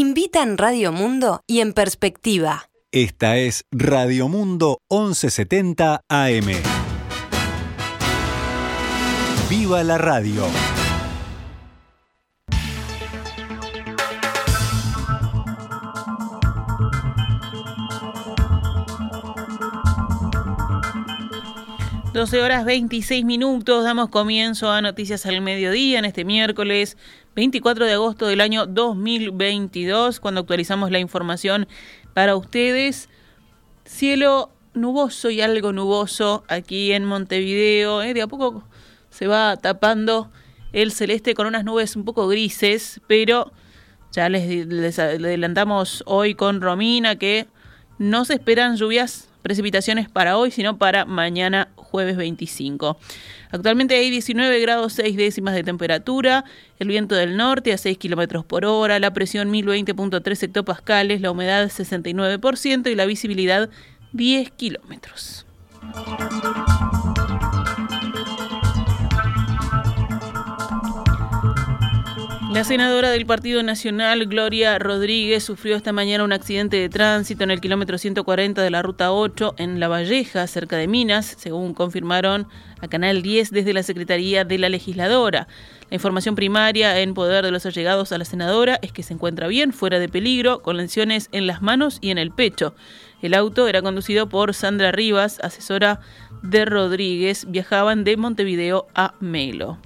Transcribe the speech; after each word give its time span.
Invita 0.00 0.44
en 0.44 0.58
Radio 0.58 0.92
Mundo 0.92 1.42
y 1.48 1.58
en 1.58 1.72
perspectiva. 1.72 2.70
Esta 2.92 3.36
es 3.36 3.64
Radio 3.72 4.28
Mundo 4.28 4.78
1170 4.90 6.02
AM. 6.08 6.46
¡Viva 9.50 9.82
la 9.82 9.98
radio! 9.98 10.46
Doce 22.18 22.42
horas 22.42 22.64
26 22.64 23.24
minutos, 23.24 23.84
damos 23.84 24.08
comienzo 24.08 24.72
a 24.72 24.80
Noticias 24.80 25.24
al 25.26 25.40
Mediodía 25.40 26.00
en 26.00 26.04
este 26.04 26.24
miércoles 26.24 26.96
24 27.38 27.86
de 27.86 27.92
agosto 27.92 28.26
del 28.26 28.40
año 28.40 28.66
2022, 28.66 30.18
cuando 30.18 30.40
actualizamos 30.40 30.90
la 30.90 30.98
información 30.98 31.68
para 32.12 32.34
ustedes. 32.34 33.08
Cielo 33.84 34.50
nuboso 34.74 35.30
y 35.30 35.40
algo 35.40 35.72
nuboso 35.72 36.42
aquí 36.48 36.90
en 36.90 37.04
Montevideo. 37.04 38.02
¿eh? 38.02 38.12
De 38.12 38.22
a 38.22 38.26
poco 38.26 38.64
se 39.10 39.28
va 39.28 39.56
tapando 39.56 40.32
el 40.72 40.90
celeste 40.90 41.34
con 41.34 41.46
unas 41.46 41.62
nubes 41.62 41.94
un 41.94 42.04
poco 42.04 42.26
grises, 42.26 43.00
pero 43.06 43.52
ya 44.10 44.28
les, 44.28 44.66
les 44.66 44.98
adelantamos 44.98 46.02
hoy 46.06 46.34
con 46.34 46.60
Romina 46.60 47.14
que 47.20 47.46
no 47.98 48.24
se 48.24 48.34
esperan 48.34 48.76
lluvias, 48.76 49.28
precipitaciones 49.42 50.08
para 50.08 50.38
hoy, 50.38 50.50
sino 50.50 50.76
para 50.76 51.04
mañana 51.04 51.68
jueves 51.88 52.16
25. 52.16 52.98
Actualmente 53.50 53.96
hay 53.96 54.10
19 54.10 54.60
grados 54.60 54.92
6 54.94 55.16
décimas 55.16 55.54
de 55.54 55.64
temperatura, 55.64 56.44
el 56.78 56.88
viento 56.88 57.14
del 57.14 57.36
norte 57.36 57.72
a 57.72 57.78
6 57.78 57.98
kilómetros 57.98 58.44
por 58.44 58.64
hora, 58.64 58.98
la 58.98 59.12
presión 59.12 59.50
1020.3 59.50 60.42
hectopascales, 60.42 61.20
la 61.20 61.30
humedad 61.30 61.66
69% 61.66 62.90
y 62.90 62.94
la 62.94 63.06
visibilidad 63.06 63.70
10 64.12 64.50
kilómetros. 64.52 65.46
La 72.52 72.64
senadora 72.64 73.10
del 73.10 73.26
Partido 73.26 73.62
Nacional, 73.62 74.24
Gloria 74.24 74.78
Rodríguez, 74.78 75.44
sufrió 75.44 75.76
esta 75.76 75.92
mañana 75.92 76.24
un 76.24 76.32
accidente 76.32 76.78
de 76.78 76.88
tránsito 76.88 77.44
en 77.44 77.50
el 77.50 77.60
kilómetro 77.60 77.98
140 77.98 78.62
de 78.62 78.70
la 78.70 78.80
ruta 78.80 79.12
8 79.12 79.56
en 79.58 79.78
La 79.78 79.88
Valleja, 79.88 80.46
cerca 80.46 80.76
de 80.76 80.88
Minas, 80.88 81.36
según 81.38 81.74
confirmaron 81.74 82.48
a 82.80 82.88
Canal 82.88 83.20
10 83.20 83.50
desde 83.50 83.74
la 83.74 83.82
Secretaría 83.82 84.46
de 84.46 84.56
la 84.56 84.70
Legisladora. 84.70 85.46
La 85.90 85.96
información 85.96 86.36
primaria 86.36 86.98
en 87.00 87.12
poder 87.12 87.44
de 87.44 87.50
los 87.50 87.66
allegados 87.66 88.12
a 88.12 88.18
la 88.18 88.24
senadora 88.24 88.78
es 88.80 88.92
que 88.92 89.02
se 89.02 89.12
encuentra 89.12 89.46
bien, 89.46 89.74
fuera 89.74 89.98
de 89.98 90.08
peligro, 90.08 90.62
con 90.62 90.78
lesiones 90.78 91.28
en 91.32 91.46
las 91.46 91.60
manos 91.60 91.98
y 92.00 92.10
en 92.10 92.18
el 92.18 92.30
pecho. 92.30 92.74
El 93.20 93.34
auto 93.34 93.68
era 93.68 93.82
conducido 93.82 94.30
por 94.30 94.54
Sandra 94.54 94.90
Rivas, 94.90 95.38
asesora 95.42 96.00
de 96.42 96.64
Rodríguez. 96.64 97.46
Viajaban 97.50 98.04
de 98.04 98.16
Montevideo 98.16 98.86
a 98.94 99.14
Melo. 99.20 99.78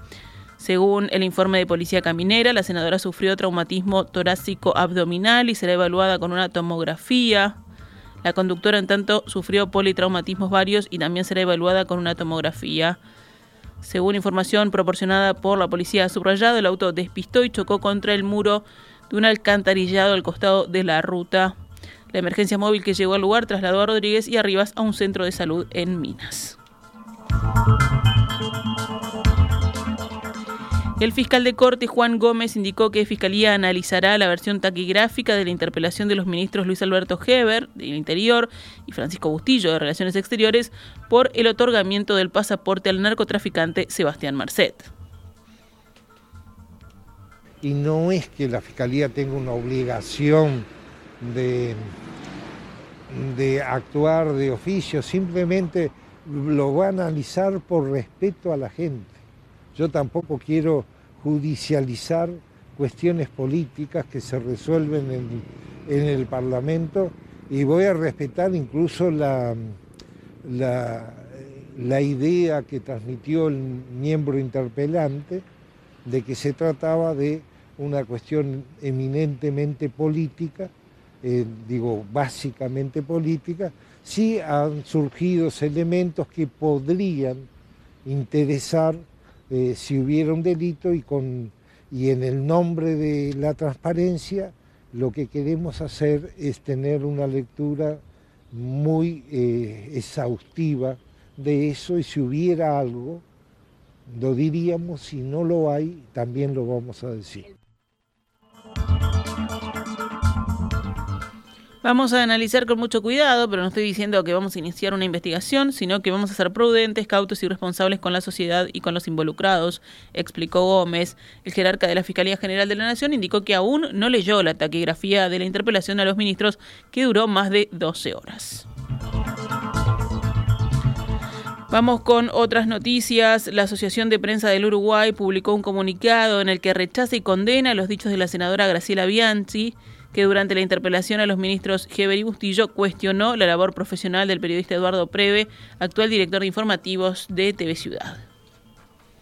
Según 0.62 1.08
el 1.10 1.24
informe 1.24 1.58
de 1.58 1.66
Policía 1.66 2.02
Caminera, 2.02 2.52
la 2.52 2.62
senadora 2.62 3.00
sufrió 3.00 3.34
traumatismo 3.34 4.04
torácico 4.06 4.78
abdominal 4.78 5.50
y 5.50 5.56
será 5.56 5.72
evaluada 5.72 6.20
con 6.20 6.30
una 6.30 6.50
tomografía. 6.50 7.56
La 8.22 8.32
conductora, 8.32 8.78
en 8.78 8.86
tanto, 8.86 9.24
sufrió 9.26 9.72
politraumatismos 9.72 10.50
varios 10.50 10.86
y 10.88 11.00
también 11.00 11.24
será 11.24 11.40
evaluada 11.40 11.84
con 11.84 11.98
una 11.98 12.14
tomografía. 12.14 13.00
Según 13.80 14.14
información 14.14 14.70
proporcionada 14.70 15.34
por 15.34 15.58
la 15.58 15.66
policía 15.66 16.08
subrayado, 16.08 16.58
el 16.58 16.66
auto 16.66 16.92
despistó 16.92 17.42
y 17.42 17.50
chocó 17.50 17.80
contra 17.80 18.14
el 18.14 18.22
muro 18.22 18.62
de 19.10 19.16
un 19.16 19.24
alcantarillado 19.24 20.14
al 20.14 20.22
costado 20.22 20.68
de 20.68 20.84
la 20.84 21.02
ruta. 21.02 21.56
La 22.12 22.20
emergencia 22.20 22.56
móvil 22.56 22.84
que 22.84 22.94
llegó 22.94 23.14
al 23.14 23.22
lugar 23.22 23.46
trasladó 23.46 23.80
a 23.80 23.86
Rodríguez 23.86 24.28
y 24.28 24.36
a 24.36 24.44
Rivas 24.44 24.74
a 24.76 24.82
un 24.82 24.94
centro 24.94 25.24
de 25.24 25.32
salud 25.32 25.66
en 25.70 26.00
Minas. 26.00 26.56
El 31.02 31.10
fiscal 31.10 31.42
de 31.42 31.54
corte 31.54 31.88
Juan 31.88 32.20
Gómez 32.20 32.54
indicó 32.54 32.92
que 32.92 33.04
Fiscalía 33.04 33.54
analizará 33.54 34.16
la 34.18 34.28
versión 34.28 34.60
taquigráfica 34.60 35.34
de 35.34 35.42
la 35.44 35.50
interpelación 35.50 36.06
de 36.06 36.14
los 36.14 36.28
ministros 36.28 36.64
Luis 36.64 36.80
Alberto 36.80 37.18
Heber, 37.26 37.68
del 37.74 37.94
Interior, 37.94 38.48
y 38.86 38.92
Francisco 38.92 39.28
Bustillo, 39.28 39.72
de 39.72 39.80
Relaciones 39.80 40.14
Exteriores, 40.14 40.70
por 41.10 41.32
el 41.34 41.48
otorgamiento 41.48 42.14
del 42.14 42.30
pasaporte 42.30 42.88
al 42.88 43.02
narcotraficante 43.02 43.86
Sebastián 43.88 44.36
Marcet. 44.36 44.76
Y 47.62 47.74
no 47.74 48.12
es 48.12 48.28
que 48.28 48.46
la 48.46 48.60
Fiscalía 48.60 49.08
tenga 49.08 49.32
una 49.32 49.50
obligación 49.50 50.64
de, 51.34 51.74
de 53.36 53.60
actuar 53.60 54.34
de 54.34 54.52
oficio, 54.52 55.02
simplemente 55.02 55.90
lo 56.30 56.76
va 56.76 56.86
a 56.86 56.90
analizar 56.90 57.58
por 57.58 57.90
respeto 57.90 58.52
a 58.52 58.56
la 58.56 58.70
gente. 58.70 59.11
Yo 59.76 59.88
tampoco 59.88 60.38
quiero 60.38 60.84
judicializar 61.22 62.28
cuestiones 62.76 63.28
políticas 63.28 64.04
que 64.06 64.20
se 64.20 64.38
resuelven 64.38 65.32
en, 65.88 66.02
el 66.02 66.26
Parlamento 66.26 67.10
y 67.50 67.64
voy 67.64 67.84
a 67.84 67.92
respetar 67.92 68.54
incluso 68.54 69.10
la, 69.10 69.54
la, 70.48 72.00
idea 72.00 72.62
que 72.62 72.80
transmitió 72.80 73.48
el 73.48 73.56
miembro 73.56 74.38
interpelante 74.38 75.42
de 76.04 76.22
que 76.22 76.34
se 76.34 76.52
trataba 76.52 77.14
de 77.14 77.42
una 77.78 78.04
cuestión 78.04 78.64
eminentemente 78.80 79.88
política, 79.88 80.70
eh, 81.22 81.44
digo 81.68 82.04
básicamente 82.12 83.02
política, 83.02 83.72
sí 84.02 84.38
han 84.38 84.84
surgido 84.84 85.48
elementos 85.60 86.26
que 86.28 86.46
podrían 86.46 87.36
interesar 88.06 88.94
eh, 89.52 89.74
si 89.76 89.98
hubiera 89.98 90.32
un 90.32 90.42
delito 90.42 90.94
y, 90.94 91.02
con, 91.02 91.52
y 91.90 92.08
en 92.08 92.22
el 92.22 92.46
nombre 92.46 92.96
de 92.96 93.34
la 93.34 93.52
transparencia 93.52 94.50
lo 94.94 95.12
que 95.12 95.26
queremos 95.26 95.82
hacer 95.82 96.32
es 96.38 96.60
tener 96.60 97.04
una 97.04 97.26
lectura 97.26 97.98
muy 98.50 99.24
eh, 99.30 99.90
exhaustiva 99.92 100.96
de 101.36 101.68
eso 101.68 101.98
y 101.98 102.02
si 102.02 102.20
hubiera 102.20 102.78
algo, 102.78 103.20
lo 104.18 104.34
diríamos, 104.34 105.02
si 105.02 105.18
no 105.18 105.44
lo 105.44 105.70
hay, 105.70 106.02
también 106.14 106.54
lo 106.54 106.66
vamos 106.66 107.04
a 107.04 107.10
decir. 107.10 107.61
Vamos 111.82 112.12
a 112.12 112.22
analizar 112.22 112.64
con 112.64 112.78
mucho 112.78 113.02
cuidado, 113.02 113.50
pero 113.50 113.62
no 113.62 113.68
estoy 113.68 113.82
diciendo 113.82 114.22
que 114.22 114.32
vamos 114.32 114.54
a 114.54 114.58
iniciar 114.60 114.94
una 114.94 115.04
investigación, 115.04 115.72
sino 115.72 116.00
que 116.00 116.12
vamos 116.12 116.30
a 116.30 116.34
ser 116.34 116.52
prudentes, 116.52 117.08
cautos 117.08 117.42
y 117.42 117.48
responsables 117.48 117.98
con 117.98 118.12
la 118.12 118.20
sociedad 118.20 118.68
y 118.72 118.80
con 118.80 118.94
los 118.94 119.08
involucrados, 119.08 119.82
explicó 120.14 120.60
Gómez. 120.64 121.16
El 121.44 121.52
jerarca 121.52 121.88
de 121.88 121.96
la 121.96 122.04
Fiscalía 122.04 122.36
General 122.36 122.68
de 122.68 122.76
la 122.76 122.84
Nación 122.84 123.12
indicó 123.12 123.42
que 123.42 123.56
aún 123.56 123.88
no 123.94 124.10
leyó 124.10 124.44
la 124.44 124.54
taquigrafía 124.54 125.28
de 125.28 125.40
la 125.40 125.44
interpelación 125.44 125.98
a 125.98 126.04
los 126.04 126.16
ministros, 126.16 126.60
que 126.92 127.02
duró 127.02 127.26
más 127.26 127.50
de 127.50 127.68
12 127.72 128.14
horas. 128.14 128.68
Vamos 131.68 132.02
con 132.02 132.30
otras 132.32 132.68
noticias. 132.68 133.48
La 133.48 133.62
Asociación 133.62 134.08
de 134.08 134.20
Prensa 134.20 134.48
del 134.50 134.66
Uruguay 134.66 135.10
publicó 135.10 135.52
un 135.52 135.62
comunicado 135.62 136.40
en 136.40 136.48
el 136.48 136.60
que 136.60 136.74
rechaza 136.74 137.16
y 137.16 137.22
condena 137.22 137.74
los 137.74 137.88
dichos 137.88 138.12
de 138.12 138.18
la 138.18 138.28
senadora 138.28 138.68
Graciela 138.68 139.04
Bianchi 139.04 139.74
que 140.12 140.24
durante 140.24 140.54
la 140.54 140.60
interpelación 140.60 141.20
a 141.20 141.26
los 141.26 141.38
ministros 141.38 141.88
Heber 141.96 142.18
y 142.18 142.22
Bustillo 142.22 142.68
cuestionó 142.68 143.36
la 143.36 143.46
labor 143.46 143.74
profesional 143.74 144.28
del 144.28 144.40
periodista 144.40 144.74
Eduardo 144.74 145.06
Preve, 145.06 145.48
actual 145.78 146.10
director 146.10 146.40
de 146.40 146.46
informativos 146.46 147.26
de 147.28 147.52
TV 147.52 147.74
Ciudad. 147.74 148.18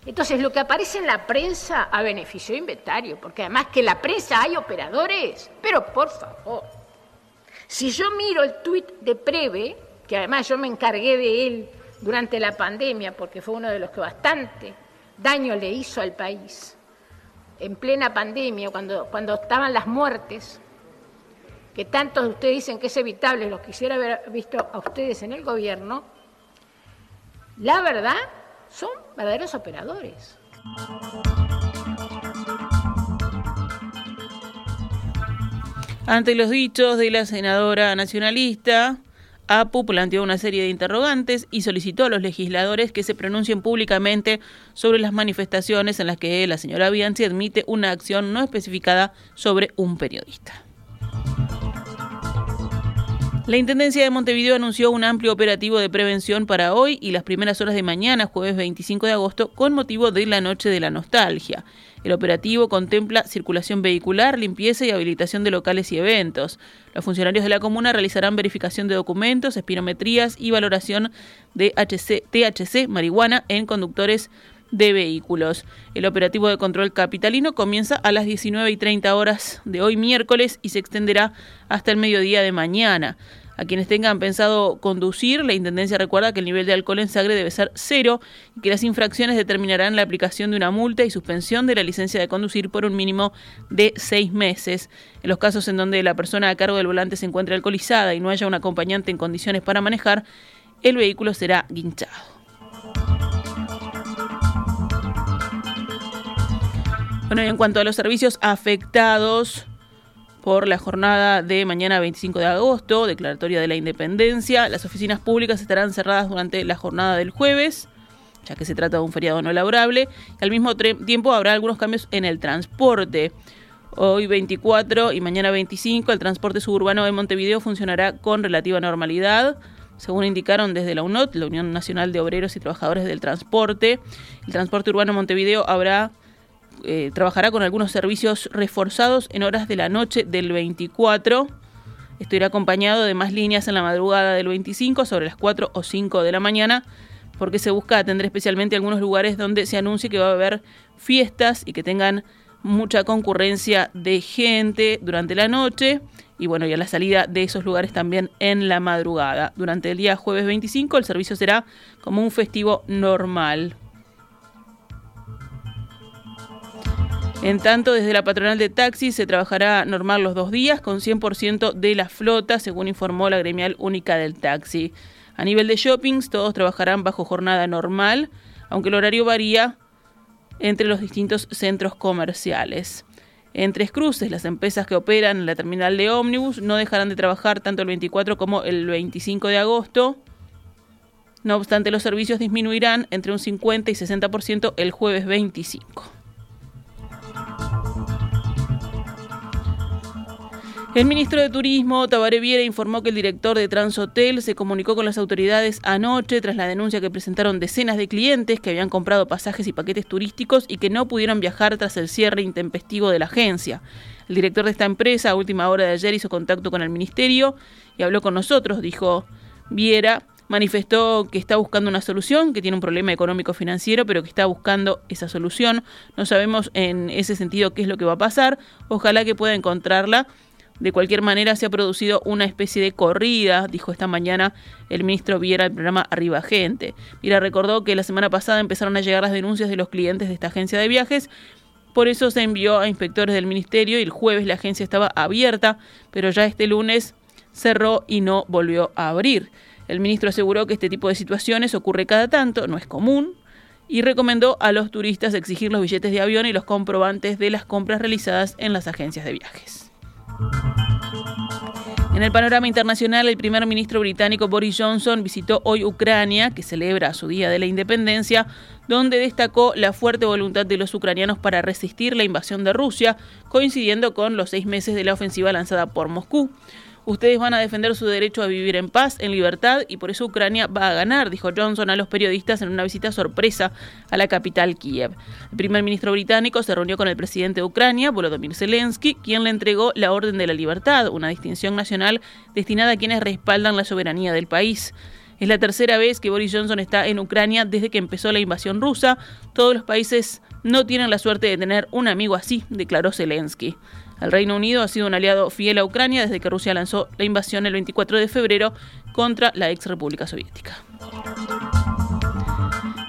Entonces, 0.07 0.41
lo 0.41 0.51
que 0.51 0.59
aparece 0.59 0.99
en 0.99 1.07
la 1.07 1.27
prensa 1.27 1.85
a 1.85 2.03
beneficio 2.03 2.55
de 2.55 2.61
inventario, 2.61 3.21
porque 3.21 3.43
además 3.43 3.67
que 3.67 3.81
en 3.81 3.87
la 3.87 4.01
prensa 4.01 4.41
hay 4.43 4.57
operadores, 4.57 5.51
pero 5.61 5.93
por 5.93 6.09
favor, 6.09 6.65
si 7.67 7.91
yo 7.91 8.11
miro 8.17 8.43
el 8.43 8.63
tuit 8.65 8.87
de 9.01 9.15
Preve, 9.15 9.77
que 10.07 10.17
además 10.17 10.49
yo 10.49 10.59
me 10.59 10.67
encargué 10.67 11.17
de 11.17 11.47
él 11.47 11.71
durante 12.01 12.41
la 12.41 12.57
pandemia, 12.57 13.17
porque 13.17 13.43
fue 13.43 13.55
uno 13.55 13.69
de 13.69 13.79
los 13.79 13.91
que 13.91 14.01
bastante 14.01 14.75
daño 15.19 15.55
le 15.55 15.71
hizo 15.71 16.01
al 16.01 16.15
país, 16.15 16.77
en 17.59 17.77
plena 17.77 18.15
pandemia, 18.15 18.71
cuando, 18.71 19.07
cuando 19.07 19.35
estaban 19.35 19.75
las 19.75 19.87
muertes, 19.87 20.61
que 21.81 21.87
tantos 21.87 22.25
de 22.25 22.29
ustedes 22.29 22.57
dicen 22.57 22.79
que 22.79 22.89
es 22.89 22.97
evitable, 22.99 23.49
los 23.49 23.61
quisiera 23.61 23.95
haber 23.95 24.31
visto 24.31 24.59
a 24.71 24.79
ustedes 24.81 25.23
en 25.23 25.33
el 25.33 25.43
gobierno, 25.43 26.05
la 27.57 27.81
verdad 27.81 28.19
son 28.69 28.91
verdaderos 29.17 29.55
operadores. 29.55 30.37
Ante 36.05 36.35
los 36.35 36.51
dichos 36.51 36.99
de 36.99 37.11
la 37.11 37.25
senadora 37.25 37.97
nacionalista, 37.97 38.99
APU 39.49 39.87
planteó 39.87 40.23
una 40.23 40.37
serie 40.37 40.65
de 40.65 40.69
interrogantes 40.69 41.49
y 41.51 41.63
solicitó 41.63 42.05
a 42.05 42.11
los 42.11 42.21
legisladores 42.21 42.93
que 42.93 43.03
se 43.03 43.15
pronuncien 43.15 43.63
públicamente 43.63 44.41
sobre 44.75 44.99
las 44.99 45.15
manifestaciones 45.15 45.99
en 45.99 46.09
las 46.09 46.19
que 46.19 46.47
la 46.47 46.59
señora 46.59 46.91
Bianchi 46.91 47.25
admite 47.25 47.65
una 47.67 47.91
acción 47.91 48.35
no 48.35 48.45
especificada 48.45 49.15
sobre 49.35 49.71
un 49.77 49.97
periodista. 49.97 50.67
La 53.51 53.57
Intendencia 53.57 54.05
de 54.05 54.11
Montevideo 54.11 54.55
anunció 54.55 54.93
un 54.93 55.03
amplio 55.03 55.33
operativo 55.33 55.81
de 55.81 55.91
prevención 55.91 56.47
para 56.47 56.73
hoy 56.73 57.01
y 57.03 57.11
las 57.11 57.25
primeras 57.25 57.61
horas 57.61 57.75
de 57.75 57.83
mañana, 57.83 58.27
jueves 58.27 58.55
25 58.55 59.07
de 59.07 59.13
agosto, 59.15 59.49
con 59.49 59.73
motivo 59.73 60.13
de 60.13 60.25
la 60.25 60.41
Noche 60.41 60.69
de 60.69 60.79
la 60.79 60.91
Nostalgia. 60.91 61.65
El 62.05 62.13
operativo 62.13 62.69
contempla 62.69 63.25
circulación 63.25 63.83
vehicular, 63.83 64.39
limpieza 64.39 64.87
y 64.87 64.93
habilitación 64.93 65.43
de 65.43 65.51
locales 65.51 65.91
y 65.91 65.99
eventos. 65.99 66.61
Los 66.95 67.05
funcionarios 67.05 67.43
de 67.43 67.49
la 67.49 67.59
comuna 67.59 67.93
realizarán 67.93 68.37
verificación 68.37 68.87
de 68.87 68.95
documentos, 68.95 69.57
espirometrías 69.57 70.37
y 70.39 70.53
valoración 70.53 71.11
de 71.55 71.71
THC, 71.71 72.87
marihuana, 72.87 73.45
en 73.49 73.67
conductores 73.67 74.31
de 74.71 74.93
vehículos. 74.93 75.65
El 75.95 76.07
operativo 76.07 76.49
de 76.49 76.57
control 76.57 76.93
capitalino 76.93 77.55
comienza 77.55 77.97
a 77.97 78.13
las 78.13 78.25
19 78.25 78.71
y 78.71 78.77
30 78.77 79.15
horas 79.15 79.63
de 79.65 79.83
hoy 79.83 79.97
miércoles 79.97 80.59
y 80.63 80.71
se 80.71 80.79
extenderá 80.79 81.33
hasta 81.69 81.91
el 81.91 81.97
mediodía 81.97 82.43
de 82.43 82.53
mañana. 82.53 83.17
A 83.61 83.67
quienes 83.67 83.89
tengan 83.89 84.19
pensado 84.21 84.79
conducir, 84.81 85.45
la 85.45 85.53
Intendencia 85.53 85.99
recuerda 85.99 86.33
que 86.33 86.41
el 86.41 86.47
nivel 86.47 86.65
de 86.65 86.73
alcohol 86.73 86.99
en 86.99 87.09
sangre 87.09 87.35
debe 87.35 87.51
ser 87.51 87.71
cero 87.75 88.19
y 88.57 88.63
que 88.63 88.71
las 88.71 88.83
infracciones 88.83 89.37
determinarán 89.37 89.97
la 89.97 90.01
aplicación 90.01 90.51
de 90.51 90.57
una 90.57 90.71
multa 90.71 91.05
y 91.05 91.11
suspensión 91.11 91.67
de 91.67 91.75
la 91.75 91.83
licencia 91.83 92.19
de 92.19 92.27
conducir 92.27 92.71
por 92.71 92.87
un 92.87 92.97
mínimo 92.97 93.35
de 93.69 93.93
seis 93.97 94.33
meses. 94.33 94.89
En 95.23 95.29
los 95.29 95.37
casos 95.37 95.69
en 95.69 95.77
donde 95.77 96.03
la 96.03 96.15
persona 96.15 96.49
a 96.49 96.55
cargo 96.55 96.79
del 96.79 96.87
volante 96.87 97.17
se 97.17 97.27
encuentre 97.27 97.55
alcoholizada 97.55 98.15
y 98.15 98.21
no 98.21 98.31
haya 98.31 98.47
un 98.47 98.55
acompañante 98.55 99.11
en 99.11 99.19
condiciones 99.19 99.61
para 99.61 99.83
manejar, 99.83 100.25
el 100.81 100.97
vehículo 100.97 101.35
será 101.35 101.67
guinchado. 101.69 102.17
Bueno, 107.27 107.45
y 107.45 107.47
en 107.47 107.59
cuanto 107.59 107.79
a 107.81 107.85
los 107.85 107.95
servicios 107.95 108.39
afectados 108.41 109.67
por 110.43 110.67
la 110.69 110.79
jornada 110.79 111.43
de 111.43 111.65
mañana 111.65 112.01
25 112.01 112.39
de 112.39 112.47
agosto, 112.47 113.07
declaratoria 113.07 113.61
de 113.61 113.69
la 113.69 113.77
independencia. 113.77 114.69
Las 114.69 114.85
oficinas 114.85 115.21
públicas 115.21 115.61
estarán 115.61 115.93
cerradas 115.93 116.29
durante 116.29 116.65
la 116.65 116.77
jornada 116.77 117.17
del 117.17 117.31
jueves, 117.31 117.89
ya 118.47 118.57
que 118.57 118.65
se 118.65 118.75
trata 118.75 118.97
de 118.99 119.03
un 119.03 119.13
feriado 119.13 119.43
no 119.43 119.53
laborable. 119.53 120.09
al 120.41 120.51
mismo 120.51 120.77
tiempo 120.77 121.33
habrá 121.33 121.53
algunos 121.53 121.77
cambios 121.77 122.09
en 122.11 122.25
el 122.25 122.39
transporte. 122.39 123.33
Hoy 123.97 124.27
24 124.27 125.13
y 125.13 125.21
mañana 125.21 125.51
25 125.51 126.13
el 126.13 126.19
transporte 126.19 126.61
suburbano 126.61 127.05
de 127.05 127.13
Montevideo 127.13 127.61
funcionará 127.61 128.17
con 128.19 128.43
relativa 128.43 128.81
normalidad. 128.81 129.59
Según 129.97 130.25
indicaron 130.25 130.73
desde 130.73 130.95
la 130.95 131.03
UNOT, 131.03 131.35
la 131.35 131.47
Unión 131.47 131.73
Nacional 131.73 132.13
de 132.13 132.21
Obreros 132.21 132.57
y 132.57 132.61
Trabajadores 132.61 133.05
del 133.05 133.21
Transporte, 133.21 134.01
el 134.47 134.53
transporte 134.53 134.91
urbano 134.91 135.13
de 135.13 135.17
Montevideo 135.17 135.69
habrá 135.69 136.13
eh, 136.85 137.11
trabajará 137.15 137.51
con 137.51 137.63
algunos 137.63 137.93
servicios 137.93 138.49
reforzados 138.53 139.29
en 139.33 139.43
horas 139.43 139.69
de 139.69 139.77
la 139.77 139.89
noche 139.89 140.25
del 140.25 140.53
24. 140.53 141.47
Esto 142.19 142.37
irá 142.37 142.47
acompañado 142.47 143.05
de 143.05 143.15
más 143.15 143.33
líneas 143.33 143.69
en 143.69 143.75
la 143.75 143.83
madrugada 143.83 144.35
del 144.35 144.49
25 144.49 145.05
sobre 145.05 145.27
las 145.27 145.37
4 145.37 145.71
o 145.73 145.83
5 145.83 146.23
de 146.23 146.33
la 146.33 146.41
mañana, 146.41 146.85
porque 147.39 147.59
se 147.59 147.71
busca 147.71 147.99
atender 147.99 148.27
especialmente 148.27 148.77
algunos 148.77 149.01
lugares 149.01 149.37
donde 149.37 149.67
se 149.67 149.79
anuncie 149.79 150.11
que 150.11 150.19
va 150.19 150.29
a 150.29 150.33
haber 150.33 150.63
fiestas 150.97 151.63
y 151.65 151.73
que 151.73 151.83
tengan 151.83 152.25
mucha 152.63 153.05
concurrencia 153.05 153.91
de 153.95 154.21
gente 154.21 154.99
durante 155.03 155.35
la 155.35 155.49
noche 155.49 156.01
y 156.41 156.47
bueno, 156.47 156.67
y 156.67 156.73
a 156.73 156.77
la 156.77 156.87
salida 156.87 157.27
de 157.29 157.43
esos 157.43 157.65
lugares 157.65 157.93
también 157.93 158.31
en 158.41 158.69
la 158.69 158.81
madrugada. 158.81 159.53
Durante 159.57 159.91
el 159.91 159.99
día 159.99 160.17
jueves 160.17 160.47
25 160.47 160.97
el 160.97 161.05
servicio 161.05 161.37
será 161.37 161.67
como 162.01 162.23
un 162.23 162.31
festivo 162.31 162.83
normal. 162.89 163.77
En 167.43 167.59
tanto, 167.59 167.95
desde 167.95 168.13
la 168.13 168.23
patronal 168.23 168.59
de 168.59 168.69
taxis 168.69 169.15
se 169.15 169.27
trabajará 169.27 169.87
normal 169.87 170.23
los 170.23 170.35
dos 170.35 170.51
días 170.51 170.83
con 170.83 170.99
100% 170.99 171.73
de 171.73 171.95
la 171.95 172.11
flota, 172.11 172.59
según 172.59 172.87
informó 172.87 173.31
la 173.31 173.39
gremial 173.39 173.77
única 173.79 174.17
del 174.17 174.35
taxi. 174.35 174.93
A 175.37 175.45
nivel 175.45 175.67
de 175.67 175.77
shoppings, 175.77 176.29
todos 176.29 176.53
trabajarán 176.53 177.03
bajo 177.03 177.25
jornada 177.25 177.67
normal, 177.67 178.29
aunque 178.69 178.91
el 178.91 178.95
horario 178.95 179.25
varía 179.25 179.79
entre 180.59 180.87
los 180.87 181.01
distintos 181.01 181.49
centros 181.51 181.95
comerciales. 181.95 183.07
En 183.55 183.73
Tres 183.73 183.91
Cruces, 183.91 184.31
las 184.31 184.45
empresas 184.45 184.87
que 184.87 184.95
operan 184.95 185.39
en 185.39 185.47
la 185.47 185.57
terminal 185.57 185.97
de 185.97 186.11
ómnibus 186.11 186.61
no 186.61 186.77
dejarán 186.77 187.09
de 187.09 187.17
trabajar 187.17 187.61
tanto 187.61 187.81
el 187.81 187.89
24 187.89 188.37
como 188.37 188.65
el 188.65 188.85
25 188.85 189.49
de 189.49 189.57
agosto. 189.57 190.19
No 191.43 191.57
obstante, 191.57 191.91
los 191.91 192.03
servicios 192.03 192.39
disminuirán 192.39 193.07
entre 193.11 193.33
un 193.33 193.39
50 193.39 193.91
y 193.91 193.95
60% 193.95 194.75
el 194.77 194.91
jueves 194.91 195.25
25. 195.25 196.20
El 201.01 201.07
ministro 201.07 201.41
de 201.41 201.49
Turismo, 201.49 202.09
Tabaré 202.09 202.41
Viera, 202.41 202.63
informó 202.63 203.03
que 203.03 203.09
el 203.09 203.15
director 203.15 203.57
de 203.57 203.69
Transhotel 203.69 204.43
se 204.43 204.55
comunicó 204.55 204.95
con 204.95 205.07
las 205.07 205.17
autoridades 205.17 205.81
anoche 205.83 206.43
tras 206.43 206.57
la 206.57 206.69
denuncia 206.69 207.01
que 207.01 207.09
presentaron 207.09 207.59
decenas 207.59 207.97
de 207.97 208.07
clientes 208.07 208.61
que 208.61 208.69
habían 208.69 208.91
comprado 208.91 209.27
pasajes 209.27 209.67
y 209.67 209.73
paquetes 209.73 210.05
turísticos 210.05 210.67
y 210.69 210.77
que 210.77 210.91
no 210.91 211.09
pudieron 211.09 211.41
viajar 211.41 211.79
tras 211.79 211.97
el 211.97 212.07
cierre 212.07 212.43
intempestivo 212.43 213.09
de 213.09 213.19
la 213.19 213.25
agencia. 213.25 213.81
El 214.29 214.35
director 214.35 214.67
de 214.67 214.73
esta 214.73 214.85
empresa, 214.85 215.31
a 215.31 215.37
última 215.37 215.71
hora 215.71 215.85
de 215.85 215.93
ayer, 215.93 216.13
hizo 216.13 216.29
contacto 216.29 216.71
con 216.71 216.83
el 216.83 216.91
ministerio 216.91 217.57
y 217.97 218.03
habló 218.03 218.21
con 218.21 218.35
nosotros, 218.35 218.83
dijo 218.83 219.25
Viera. 219.71 220.27
Manifestó 220.49 221.29
que 221.31 221.39
está 221.39 221.57
buscando 221.57 221.89
una 221.89 222.01
solución, 222.03 222.53
que 222.53 222.61
tiene 222.61 222.75
un 222.75 222.81
problema 222.81 223.13
económico-financiero, 223.13 224.05
pero 224.05 224.23
que 224.23 224.29
está 224.29 224.45
buscando 224.47 225.01
esa 225.09 225.29
solución. 225.29 225.85
No 226.17 226.27
sabemos 226.27 226.71
en 226.75 227.09
ese 227.09 227.37
sentido 227.37 227.73
qué 227.73 227.83
es 227.83 227.89
lo 227.89 227.97
que 227.97 228.05
va 228.05 228.15
a 228.15 228.19
pasar. 228.19 228.59
Ojalá 228.89 229.25
que 229.25 229.37
pueda 229.37 229.55
encontrarla 229.55 230.27
de 230.81 230.93
cualquier 230.93 231.21
manera, 231.21 231.57
se 231.57 231.67
ha 231.67 231.71
producido 231.71 232.23
una 232.25 232.47
especie 232.47 232.83
de 232.83 232.93
corrida, 232.93 233.67
dijo 233.67 233.93
esta 233.93 234.07
mañana 234.07 234.55
el 234.89 235.05
ministro 235.05 235.39
Viera 235.39 235.67
al 235.67 235.73
programa 235.73 236.07
Arriba 236.11 236.41
Gente. 236.41 236.95
Viera 237.23 237.39
recordó 237.39 237.85
que 237.85 237.95
la 237.95 238.03
semana 238.03 238.31
pasada 238.31 238.61
empezaron 238.61 238.97
a 238.97 239.03
llegar 239.03 239.23
las 239.23 239.33
denuncias 239.33 239.69
de 239.69 239.77
los 239.77 239.91
clientes 239.91 240.29
de 240.29 240.35
esta 240.35 240.47
agencia 240.47 240.79
de 240.79 240.89
viajes. 240.89 241.29
Por 241.93 242.09
eso 242.09 242.31
se 242.31 242.43
envió 242.43 242.79
a 242.79 242.89
inspectores 242.89 243.35
del 243.35 243.47
ministerio 243.47 243.99
y 243.99 244.03
el 244.03 244.11
jueves 244.11 244.47
la 244.47 244.55
agencia 244.55 244.83
estaba 244.83 245.11
abierta, 245.15 245.79
pero 246.11 246.31
ya 246.31 246.47
este 246.47 246.67
lunes 246.67 247.15
cerró 247.53 248.05
y 248.09 248.23
no 248.23 248.47
volvió 248.49 248.91
a 248.95 249.11
abrir. 249.11 249.51
El 249.87 250.01
ministro 250.01 250.31
aseguró 250.31 250.67
que 250.67 250.75
este 250.75 250.89
tipo 250.89 251.09
de 251.09 251.15
situaciones 251.15 251.75
ocurre 251.75 252.07
cada 252.07 252.29
tanto, 252.29 252.69
no 252.69 252.79
es 252.79 252.87
común, 252.87 253.35
y 253.87 254.03
recomendó 254.03 254.57
a 254.61 254.73
los 254.73 254.91
turistas 254.91 255.35
exigir 255.35 255.73
los 255.73 255.83
billetes 255.83 256.13
de 256.13 256.21
avión 256.21 256.47
y 256.47 256.53
los 256.53 256.65
comprobantes 256.65 257.39
de 257.39 257.51
las 257.51 257.65
compras 257.67 258.01
realizadas 258.01 258.55
en 258.59 258.73
las 258.73 258.87
agencias 258.87 259.25
de 259.25 259.33
viajes. 259.33 259.90
En 262.15 262.25
el 262.25 262.33
panorama 262.33 262.69
internacional, 262.69 263.29
el 263.29 263.37
primer 263.39 263.65
ministro 263.67 264.01
británico 264.01 264.47
Boris 264.49 264.77
Johnson 264.79 265.23
visitó 265.23 265.63
hoy 265.65 265.85
Ucrania, 265.85 266.51
que 266.51 266.63
celebra 266.63 267.15
su 267.15 267.29
Día 267.29 267.49
de 267.49 267.59
la 267.59 267.67
Independencia, 267.67 268.47
donde 268.89 269.19
destacó 269.19 269.73
la 269.75 269.93
fuerte 269.95 270.27
voluntad 270.27 270.67
de 270.67 270.77
los 270.77 270.93
ucranianos 270.93 271.39
para 271.39 271.63
resistir 271.63 272.17
la 272.17 272.25
invasión 272.25 272.63
de 272.63 272.73
Rusia, 272.73 273.17
coincidiendo 273.49 274.13
con 274.13 274.37
los 274.37 274.51
seis 274.51 274.67
meses 274.67 274.95
de 274.95 275.05
la 275.05 275.15
ofensiva 275.15 275.53
lanzada 275.53 275.87
por 275.87 276.09
Moscú. 276.09 276.51
Ustedes 277.07 277.39
van 277.39 277.55
a 277.55 277.59
defender 277.59 277.95
su 277.97 278.07
derecho 278.07 278.43
a 278.43 278.47
vivir 278.47 278.77
en 278.77 278.89
paz, 278.89 279.17
en 279.21 279.33
libertad, 279.33 279.83
y 279.89 279.97
por 279.97 280.11
eso 280.11 280.27
Ucrania 280.27 280.67
va 280.67 280.91
a 280.91 280.95
ganar, 280.95 281.31
dijo 281.31 281.51
Johnson 281.57 281.91
a 281.91 281.97
los 281.97 282.09
periodistas 282.09 282.61
en 282.63 282.69
una 282.69 282.83
visita 282.83 283.11
sorpresa 283.11 283.73
a 284.11 284.17
la 284.17 284.29
capital 284.29 284.77
Kiev. 284.77 285.13
El 285.51 285.57
primer 285.57 285.83
ministro 285.83 286.13
británico 286.13 286.63
se 286.63 286.75
reunió 286.75 286.97
con 286.97 287.09
el 287.09 287.17
presidente 287.17 287.61
de 287.61 287.65
Ucrania, 287.65 288.11
Volodymyr 288.11 288.55
Zelensky, 288.55 289.15
quien 289.15 289.45
le 289.45 289.51
entregó 289.51 289.93
la 289.95 290.13
Orden 290.13 290.39
de 290.39 290.47
la 290.47 290.55
Libertad, 290.55 291.09
una 291.09 291.29
distinción 291.29 291.75
nacional 291.75 292.21
destinada 292.55 292.93
a 292.93 292.97
quienes 292.97 293.21
respaldan 293.21 293.77
la 293.77 293.85
soberanía 293.85 294.33
del 294.33 294.47
país. 294.47 294.95
Es 295.41 295.49
la 295.49 295.57
tercera 295.57 295.97
vez 295.97 296.21
que 296.21 296.29
Boris 296.29 296.53
Johnson 296.53 296.81
está 296.81 297.07
en 297.07 297.19
Ucrania 297.19 297.65
desde 297.65 297.89
que 297.89 297.97
empezó 297.97 298.31
la 298.31 298.41
invasión 298.41 298.83
rusa. 298.83 299.17
Todos 299.55 299.73
los 299.73 299.85
países 299.85 300.43
no 300.63 300.85
tienen 300.85 301.09
la 301.09 301.19
suerte 301.19 301.47
de 301.47 301.57
tener 301.57 301.89
un 301.91 302.09
amigo 302.09 302.35
así, 302.35 302.65
declaró 302.69 303.11
Zelensky. 303.11 303.77
El 304.21 304.33
Reino 304.33 304.57
Unido 304.57 304.83
ha 304.83 304.89
sido 304.89 305.07
un 305.07 305.15
aliado 305.15 305.51
fiel 305.51 305.79
a 305.79 305.85
Ucrania 305.85 306.23
desde 306.23 306.41
que 306.41 306.51
Rusia 306.51 306.75
lanzó 306.75 307.09
la 307.17 307.25
invasión 307.25 307.67
el 307.67 307.73
24 307.73 308.19
de 308.19 308.29
febrero 308.29 308.75
contra 309.13 309.51
la 309.55 309.71
ex 309.71 309.87
República 309.87 310.27
Soviética. 310.27 310.77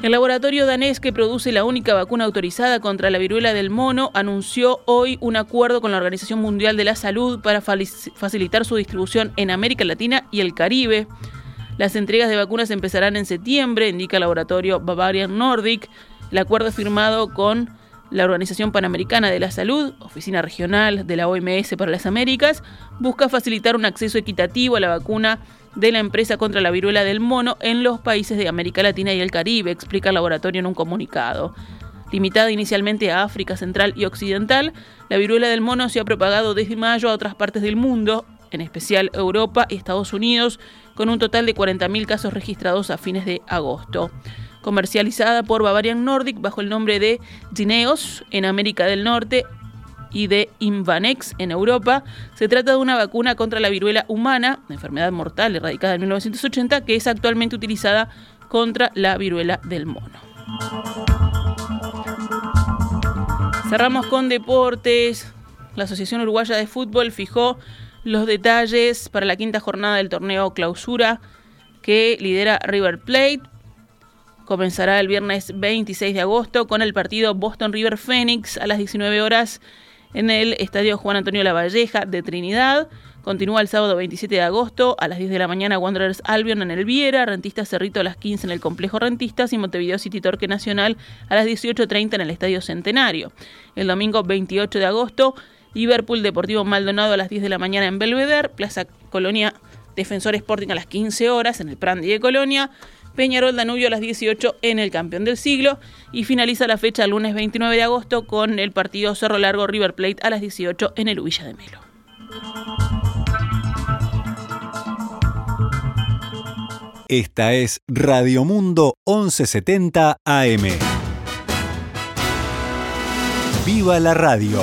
El 0.02 0.14
laboratorio 0.14 0.66
danés 0.66 1.00
que 1.00 1.14
produce 1.14 1.52
la 1.52 1.64
única 1.64 1.94
vacuna 1.94 2.26
autorizada 2.26 2.80
contra 2.80 3.12
la 3.12 3.20
viruela 3.20 3.54
del 3.54 3.70
mono 3.70 4.10
anunció 4.16 4.80
hoy 4.86 5.20
un 5.22 5.36
acuerdo 5.36 5.80
con 5.80 5.92
la 5.92 5.98
Organización 5.98 6.40
Mundial 6.40 6.76
de 6.76 6.86
la 6.86 6.96
Salud 6.96 7.40
para 7.42 7.62
facilitar 7.62 8.66
su 8.66 8.78
distribución 8.78 9.32
en 9.36 9.52
América 9.52 9.86
Latina 9.86 10.26
y 10.32 10.40
el 10.40 10.56
Caribe. 10.56 11.08
Las 11.78 11.96
entregas 11.96 12.30
de 12.30 12.36
vacunas 12.36 12.72
empezarán 12.72 13.16
en 13.16 13.28
septiembre, 13.28 13.90
indica 13.90 14.18
el 14.18 14.22
laboratorio 14.22 14.80
Bavarian 14.80 15.38
Nordic. 15.38 15.88
El 16.32 16.38
acuerdo 16.40 16.72
firmado 16.72 17.32
con 17.32 17.70
la 18.12 18.26
Organización 18.26 18.72
Panamericana 18.72 19.32
de 19.32 19.40
la 19.40 19.52
Salud, 19.52 19.94
oficina 20.00 20.42
regional 20.42 21.08
de 21.08 21.16
la 21.16 21.28
OMS 21.28 21.76
para 21.78 21.92
las 21.92 22.06
Américas, 22.06 22.62
busca 23.00 23.30
facilitar 23.30 23.76
un 23.76 23.86
acceso 23.86 24.18
equitativo 24.18 24.76
a 24.76 24.82
la 24.82 24.90
vacuna 24.90 25.40
de 25.76 25.94
la 25.94 26.00
empresa 26.00 26.36
contra 26.38 26.60
la 26.60 26.72
viruela 26.72 27.06
del 27.06 27.22
mono 27.22 27.58
en 27.62 27.84
los 27.84 28.02
países 28.02 28.38
de 28.38 28.50
América 28.50 28.84
Latina 28.84 29.14
y 29.14 29.22
el 29.22 29.32
Caribe, 29.32 29.72
explica 29.72 30.10
el 30.10 30.16
laboratorio 30.16 30.60
en 30.60 30.66
un 30.66 30.74
comunicado. 30.74 31.56
Limitada 32.12 32.52
inicialmente 32.52 33.12
a 33.12 33.24
África 33.24 33.56
Central 33.56 33.94
y 33.96 34.04
Occidental, 34.04 34.74
la 35.08 35.16
viruela 35.16 35.48
del 35.48 35.62
mono 35.62 35.88
se 35.88 36.02
ha 36.02 36.06
propagado 36.06 36.54
desde 36.54 36.76
mayo 36.76 37.10
a 37.10 37.14
otras 37.14 37.36
partes 37.36 37.62
del 37.62 37.78
mundo, 37.78 38.26
en 38.52 38.60
especial 38.60 39.10
Europa 39.14 39.66
y 39.70 39.78
Estados 39.78 40.12
Unidos, 40.12 40.60
con 40.94 41.08
un 41.08 41.20
total 41.20 41.46
de 41.46 41.56
40.000 41.56 42.06
casos 42.06 42.34
registrados 42.34 42.90
a 42.90 42.98
fines 42.98 43.26
de 43.26 43.42
agosto. 43.48 44.12
Comercializada 44.62 45.44
por 45.44 45.64
Bavarian 45.64 46.06
Nordic 46.06 46.40
bajo 46.40 46.62
el 46.62 46.70
nombre 46.70 47.00
de 47.00 47.20
Gineos 47.56 48.24
en 48.32 48.46
América 48.46 48.86
del 48.86 49.04
Norte 49.04 49.46
y 50.12 50.28
de 50.28 50.50
Invanex 50.60 51.34
en 51.38 51.52
Europa, 51.52 52.04
se 52.36 52.48
trata 52.48 52.72
de 52.72 52.78
una 52.78 52.98
vacuna 52.98 53.36
contra 53.36 53.60
la 53.60 53.70
viruela 53.70 54.06
humana, 54.08 54.60
enfermedad 54.70 55.12
mortal 55.12 55.56
erradicada 55.56 55.96
en 55.96 56.02
1980, 56.02 56.86
que 56.86 56.96
es 56.96 57.08
actualmente 57.08 57.56
utilizada 57.56 58.10
contra 58.50 58.92
la 58.94 59.18
viruela 59.18 59.60
del 59.64 59.86
mono. 59.86 60.20
Cerramos 63.70 64.06
con 64.08 64.28
deportes. 64.28 65.34
La 65.78 65.86
Asociación 65.86 66.20
Uruguaya 66.20 66.58
de 66.58 66.68
Fútbol 66.68 67.14
fijó 67.14 67.58
los 68.04 68.26
detalles 68.26 69.08
para 69.08 69.26
la 69.26 69.38
quinta 69.38 69.62
jornada 69.62 69.96
del 69.96 70.10
torneo 70.10 70.54
Clausura 70.54 71.22
que 71.82 72.18
lidera 72.20 72.60
River 72.64 73.00
Plate. 73.00 73.42
Comenzará 74.52 75.00
el 75.00 75.08
viernes 75.08 75.54
26 75.56 76.14
de 76.14 76.20
agosto 76.20 76.68
con 76.68 76.82
el 76.82 76.94
partido 76.94 77.34
Boston 77.34 77.72
River 77.72 77.98
Phoenix 77.98 78.58
a 78.58 78.68
las 78.68 78.80
19 78.80 79.22
horas 79.22 79.62
en 80.14 80.30
el 80.30 80.58
Estadio 80.60 80.98
Juan 80.98 81.16
Antonio 81.16 81.42
Lavalleja 81.42 82.04
de 82.06 82.22
Trinidad. 82.22 82.90
Continúa 83.22 83.62
el 83.62 83.70
sábado 83.70 83.96
27 83.96 84.36
de 84.36 84.42
agosto 84.42 84.98
a 85.00 85.08
las 85.08 85.20
10 85.20 85.30
de 85.30 85.40
la 85.40 85.48
mañana 85.48 85.80
Wanderers 85.80 86.22
Albion 86.26 86.62
en 86.64 86.70
el 86.70 86.84
Viera, 86.84 87.26
Rentistas 87.26 87.70
Cerrito 87.70 88.02
a 88.02 88.04
las 88.04 88.18
15 88.18 88.48
en 88.48 88.52
el 88.52 88.60
Complejo 88.60 89.00
Rentistas 89.00 89.54
y 89.54 89.58
Montevideo 89.58 89.98
City 89.98 90.20
Torque 90.20 90.50
Nacional 90.50 90.98
a 91.30 91.36
las 91.36 91.46
18.30 91.46 92.16
en 92.16 92.20
el 92.20 92.30
Estadio 92.30 92.60
Centenario. 92.60 93.32
El 93.78 93.88
domingo 93.88 94.22
28 94.22 94.80
de 94.80 94.86
agosto 94.86 95.34
Liverpool 95.74 96.24
Deportivo 96.24 96.66
Maldonado 96.66 97.14
a 97.14 97.18
las 97.18 97.30
10 97.30 97.42
de 97.42 97.48
la 97.48 97.58
mañana 97.58 97.86
en 97.86 98.00
Belvedere, 98.00 98.50
Plaza 98.50 98.84
Colonia 99.12 99.54
Defensor 99.96 100.36
Sporting 100.36 100.70
a 100.72 100.76
las 100.76 100.88
15 100.88 101.30
horas 101.30 101.62
en 101.62 101.70
el 101.70 101.78
Prandi 101.78 102.10
de 102.10 102.20
Colonia, 102.20 102.72
Peñarol 103.16 103.56
Danubio 103.56 103.88
a 103.88 103.92
las 103.92 104.02
18 104.02 104.58
en 104.62 104.80
el 104.80 104.92
Campeón 104.92 105.26
del 105.26 105.38
Siglo 105.38 105.80
y 106.12 106.24
finaliza 106.24 106.68
la 106.68 106.78
fecha 106.78 107.04
el 107.04 107.12
lunes 107.12 107.34
29 107.34 107.76
de 107.76 107.84
agosto 107.84 108.26
con 108.26 108.60
el 108.60 108.72
partido 108.72 109.16
Cerro 109.16 109.38
Largo 109.38 109.68
River 109.68 109.94
Plate 109.94 110.18
a 110.22 110.30
las 110.30 110.42
18 110.42 110.94
en 110.96 111.08
el 111.08 111.22
Villa 111.22 111.46
de 111.46 111.54
Melo. 111.54 111.80
Esta 117.08 117.54
es 117.54 117.82
Radio 117.90 118.46
Mundo 118.46 118.94
1170 119.06 120.16
AM. 120.24 120.64
¡Viva 123.66 124.00
la 124.00 124.14
radio! 124.14 124.62